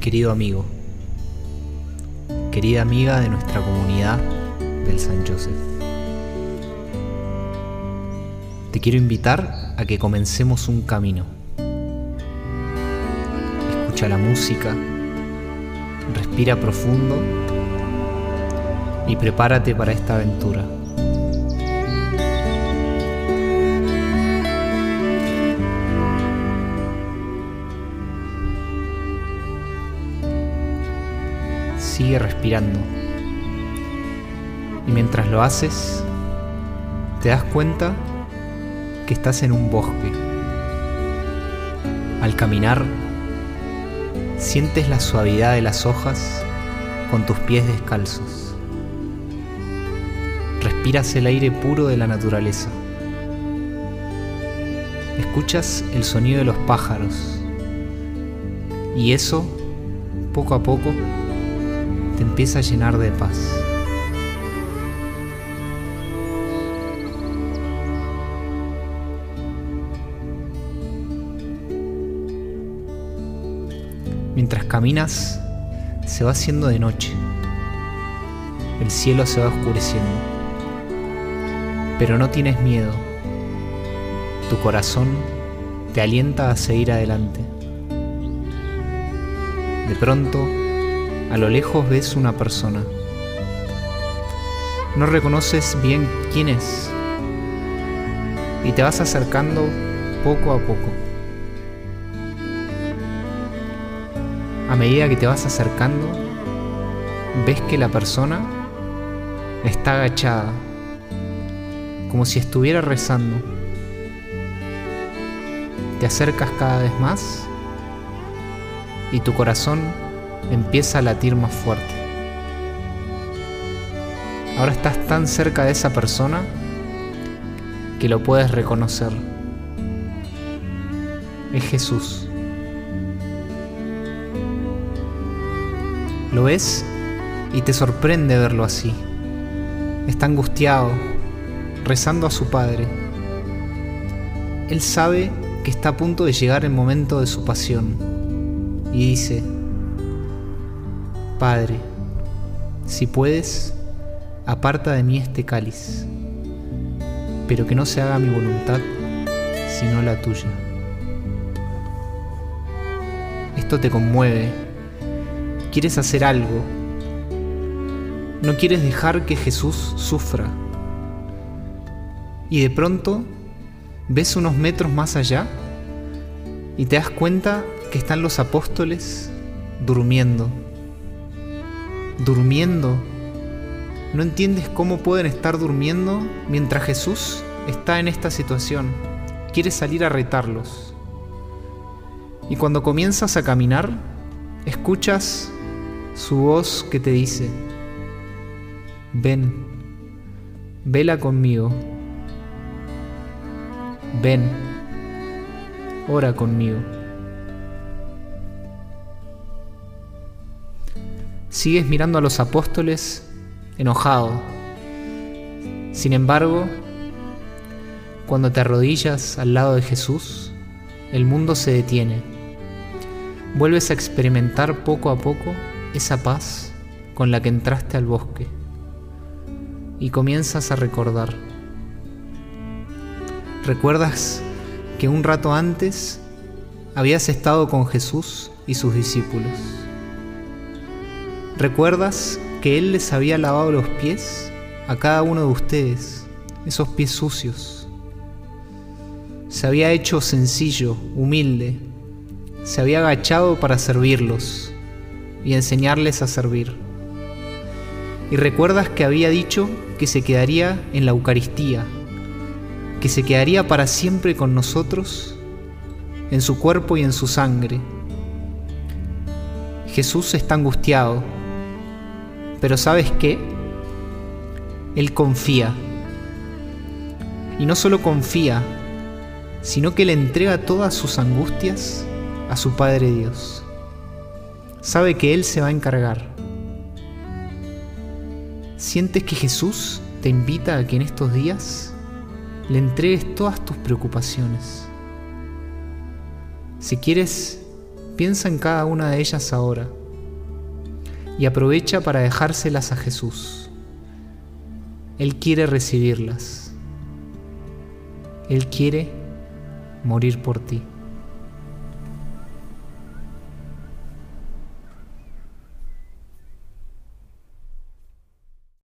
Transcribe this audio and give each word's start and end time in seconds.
querido 0.00 0.32
amigo, 0.32 0.64
querida 2.50 2.80
amiga 2.80 3.20
de 3.20 3.28
nuestra 3.28 3.60
comunidad 3.60 4.18
del 4.86 4.98
San 4.98 5.26
Joseph. 5.26 5.52
Te 8.72 8.80
quiero 8.80 8.96
invitar 8.96 9.74
a 9.76 9.84
que 9.84 9.98
comencemos 9.98 10.68
un 10.68 10.82
camino. 10.82 11.26
Escucha 13.84 14.08
la 14.08 14.16
música, 14.16 14.74
respira 16.14 16.56
profundo 16.56 17.16
y 19.06 19.16
prepárate 19.16 19.74
para 19.74 19.92
esta 19.92 20.14
aventura. 20.14 20.79
Sigue 32.00 32.18
respirando. 32.18 32.78
Y 34.88 34.90
mientras 34.90 35.28
lo 35.28 35.42
haces, 35.42 36.02
te 37.22 37.28
das 37.28 37.42
cuenta 37.42 37.92
que 39.06 39.12
estás 39.12 39.42
en 39.42 39.52
un 39.52 39.70
bosque. 39.70 40.10
Al 42.22 42.34
caminar, 42.36 42.82
sientes 44.38 44.88
la 44.88 44.98
suavidad 44.98 45.52
de 45.52 45.60
las 45.60 45.84
hojas 45.84 46.42
con 47.10 47.26
tus 47.26 47.38
pies 47.40 47.66
descalzos. 47.66 48.56
Respiras 50.62 51.14
el 51.16 51.26
aire 51.26 51.50
puro 51.50 51.86
de 51.86 51.98
la 51.98 52.06
naturaleza. 52.06 52.70
Escuchas 55.18 55.84
el 55.92 56.04
sonido 56.04 56.38
de 56.38 56.46
los 56.46 56.56
pájaros. 56.66 57.42
Y 58.96 59.12
eso, 59.12 59.44
poco 60.32 60.54
a 60.54 60.62
poco, 60.62 60.94
empieza 62.22 62.58
a 62.58 62.62
llenar 62.62 62.98
de 62.98 63.10
paz. 63.12 63.38
Mientras 74.34 74.64
caminas, 74.64 75.40
se 76.06 76.24
va 76.24 76.30
haciendo 76.30 76.68
de 76.68 76.78
noche. 76.78 77.12
El 78.80 78.90
cielo 78.90 79.26
se 79.26 79.40
va 79.40 79.48
oscureciendo. 79.48 80.08
Pero 81.98 82.16
no 82.16 82.30
tienes 82.30 82.60
miedo. 82.60 82.92
Tu 84.48 84.58
corazón 84.60 85.08
te 85.92 86.00
alienta 86.00 86.50
a 86.50 86.56
seguir 86.56 86.90
adelante. 86.90 87.40
De 89.88 89.94
pronto, 89.96 90.48
a 91.30 91.36
lo 91.36 91.48
lejos 91.48 91.88
ves 91.88 92.16
una 92.16 92.32
persona. 92.32 92.82
No 94.96 95.06
reconoces 95.06 95.76
bien 95.80 96.08
quién 96.32 96.48
es. 96.48 96.90
Y 98.64 98.72
te 98.72 98.82
vas 98.82 99.00
acercando 99.00 99.68
poco 100.24 100.52
a 100.52 100.58
poco. 100.58 100.88
A 104.68 104.74
medida 104.74 105.08
que 105.08 105.16
te 105.16 105.26
vas 105.26 105.46
acercando, 105.46 106.06
ves 107.46 107.60
que 107.62 107.78
la 107.78 107.88
persona 107.88 108.40
está 109.64 109.94
agachada, 109.94 110.50
como 112.10 112.24
si 112.24 112.40
estuviera 112.40 112.80
rezando. 112.80 113.36
Te 116.00 116.06
acercas 116.06 116.50
cada 116.58 116.82
vez 116.82 116.92
más 117.00 117.46
y 119.12 119.20
tu 119.20 119.32
corazón 119.34 119.80
empieza 120.50 120.98
a 120.98 121.02
latir 121.02 121.36
más 121.36 121.52
fuerte. 121.52 121.94
Ahora 124.58 124.72
estás 124.72 125.06
tan 125.06 125.26
cerca 125.26 125.64
de 125.64 125.72
esa 125.72 125.90
persona 125.90 126.42
que 127.98 128.08
lo 128.08 128.22
puedes 128.22 128.50
reconocer. 128.50 129.10
Es 131.52 131.64
Jesús. 131.64 132.28
Lo 136.32 136.44
ves 136.44 136.84
y 137.52 137.62
te 137.62 137.72
sorprende 137.72 138.38
verlo 138.38 138.64
así. 138.64 138.94
Está 140.06 140.26
angustiado, 140.26 140.90
rezando 141.84 142.26
a 142.26 142.30
su 142.30 142.50
Padre. 142.50 142.86
Él 144.68 144.80
sabe 144.80 145.30
que 145.64 145.70
está 145.70 145.90
a 145.90 145.96
punto 145.96 146.24
de 146.24 146.32
llegar 146.32 146.64
el 146.64 146.70
momento 146.70 147.20
de 147.20 147.26
su 147.26 147.44
pasión 147.44 147.96
y 148.92 149.10
dice, 149.10 149.42
Padre, 151.40 151.74
si 152.86 153.08
puedes, 153.08 153.74
aparta 154.46 154.92
de 154.92 155.02
mí 155.02 155.18
este 155.18 155.44
cáliz, 155.44 156.06
pero 157.48 157.66
que 157.66 157.74
no 157.74 157.84
se 157.84 158.00
haga 158.00 158.20
mi 158.20 158.32
voluntad, 158.32 158.78
sino 159.66 160.02
la 160.02 160.20
tuya. 160.20 160.46
Esto 163.56 163.80
te 163.80 163.90
conmueve 163.90 164.70
quieres 165.70 165.98
hacer 165.98 166.24
algo. 166.24 166.62
No 168.42 168.56
quieres 168.56 168.82
dejar 168.82 169.24
que 169.24 169.36
Jesús 169.36 169.94
sufra. 169.96 170.46
Y 172.48 172.60
de 172.60 172.70
pronto 172.70 173.24
ves 174.08 174.36
unos 174.36 174.56
metros 174.56 174.92
más 174.92 175.16
allá 175.16 175.46
y 176.76 176.86
te 176.86 176.96
das 176.96 177.10
cuenta 177.10 177.64
que 177.90 177.98
están 177.98 178.22
los 178.22 178.38
apóstoles 178.38 179.30
durmiendo. 179.86 180.50
Durmiendo. 182.24 182.96
No 184.14 184.22
entiendes 184.22 184.68
cómo 184.68 184.98
pueden 184.98 185.26
estar 185.26 185.58
durmiendo 185.58 186.20
mientras 186.48 186.84
Jesús 186.84 187.42
está 187.68 188.00
en 188.00 188.08
esta 188.08 188.30
situación. 188.30 188.92
Quieres 189.52 189.74
salir 189.74 190.04
a 190.04 190.08
retarlos. 190.08 190.94
Y 192.48 192.56
cuando 192.56 192.82
comienzas 192.82 193.36
a 193.36 193.42
caminar, 193.42 193.90
escuchas 194.66 195.50
su 196.14 196.36
voz 196.38 196.84
que 196.90 196.98
te 196.98 197.10
dice, 197.10 197.48
ven, 199.12 199.52
vela 200.84 201.18
conmigo, 201.18 201.72
ven, 204.20 204.50
ora 206.08 206.34
conmigo. 206.34 206.99
Sigues 211.60 211.84
mirando 211.84 212.16
a 212.16 212.22
los 212.22 212.40
apóstoles 212.40 213.22
enojado. 213.76 214.40
Sin 215.92 216.14
embargo, 216.14 216.64
cuando 218.26 218.50
te 218.50 218.60
arrodillas 218.60 219.38
al 219.38 219.52
lado 219.52 219.74
de 219.74 219.82
Jesús, 219.82 220.52
el 221.12 221.26
mundo 221.26 221.54
se 221.54 221.70
detiene. 221.70 222.22
Vuelves 223.56 223.90
a 223.90 223.92
experimentar 223.92 224.84
poco 224.84 225.10
a 225.10 225.18
poco 225.18 225.52
esa 225.92 226.22
paz 226.22 226.72
con 227.12 227.30
la 227.30 227.42
que 227.42 227.50
entraste 227.50 227.98
al 227.98 228.06
bosque 228.06 228.46
y 229.98 230.08
comienzas 230.08 230.70
a 230.70 230.76
recordar. 230.76 231.34
¿Recuerdas 233.66 234.40
que 234.98 235.08
un 235.08 235.24
rato 235.24 235.52
antes 235.52 236.22
habías 236.94 237.28
estado 237.28 237.68
con 237.68 237.86
Jesús 237.86 238.50
y 238.66 238.76
sus 238.76 238.94
discípulos? 238.94 239.79
¿Recuerdas 241.60 242.40
que 242.62 242.78
Él 242.78 242.92
les 242.92 243.12
había 243.12 243.36
lavado 243.36 243.70
los 243.70 243.86
pies 244.00 244.50
a 244.88 244.96
cada 244.96 245.22
uno 245.22 245.42
de 245.42 245.52
ustedes, 245.52 246.26
esos 246.64 246.88
pies 246.88 247.10
sucios? 247.10 247.86
Se 249.50 249.66
había 249.66 249.92
hecho 249.92 250.22
sencillo, 250.22 250.96
humilde, 251.14 251.78
se 252.64 252.80
había 252.80 253.00
agachado 253.00 253.60
para 253.60 253.76
servirlos 253.76 254.72
y 255.44 255.52
enseñarles 255.52 256.22
a 256.22 256.28
servir. 256.28 256.74
Y 258.30 258.36
recuerdas 258.36 258.88
que 258.88 259.04
había 259.04 259.28
dicho 259.28 259.68
que 259.98 260.06
se 260.06 260.22
quedaría 260.22 260.80
en 260.94 261.04
la 261.04 261.10
Eucaristía, 261.10 261.84
que 263.02 263.10
se 263.10 263.22
quedaría 263.22 263.68
para 263.68 263.86
siempre 263.86 264.34
con 264.34 264.54
nosotros, 264.54 265.36
en 266.30 266.40
su 266.40 266.58
cuerpo 266.58 266.96
y 266.96 267.02
en 267.02 267.12
su 267.12 267.26
sangre. 267.26 267.82
Jesús 269.88 270.32
está 270.32 270.54
angustiado, 270.54 271.22
pero 272.60 272.76
¿sabes 272.76 273.10
qué? 273.12 273.38
Él 274.96 275.12
confía. 275.14 275.74
Y 277.58 277.66
no 277.66 277.74
solo 277.76 278.02
confía, 278.02 278.62
sino 279.62 279.94
que 279.94 280.04
le 280.04 280.12
entrega 280.12 280.58
todas 280.58 280.94
sus 280.94 281.18
angustias 281.18 282.04
a 282.48 282.56
su 282.56 282.70
Padre 282.76 283.10
Dios 283.12 283.62
sabe 284.80 285.14
que 285.16 285.34
Él 285.34 285.44
se 285.44 285.60
va 285.60 285.68
a 285.68 285.70
encargar. 285.70 286.26
¿Sientes 288.76 289.22
que 289.24 289.36
Jesús 289.36 290.00
te 290.22 290.28
invita 290.28 290.78
a 290.78 290.86
que 290.86 290.96
en 290.96 291.02
estos 291.02 291.32
días 291.32 291.92
le 292.68 292.78
entregues 292.78 293.34
todas 293.34 293.62
tus 293.64 293.76
preocupaciones? 293.78 294.86
Si 296.78 296.96
quieres, 296.96 297.60
piensa 298.16 298.48
en 298.48 298.58
cada 298.58 298.86
una 298.86 299.10
de 299.10 299.20
ellas 299.20 299.52
ahora 299.52 299.88
y 301.40 301.46
aprovecha 301.46 302.02
para 302.02 302.20
dejárselas 302.20 302.92
a 302.92 302.96
Jesús. 302.96 303.70
Él 305.18 305.36
quiere 305.36 305.64
recibirlas. 305.64 306.74
Él 308.50 308.66
quiere 308.66 309.10
morir 310.04 310.42
por 310.42 310.58
ti. 310.58 310.82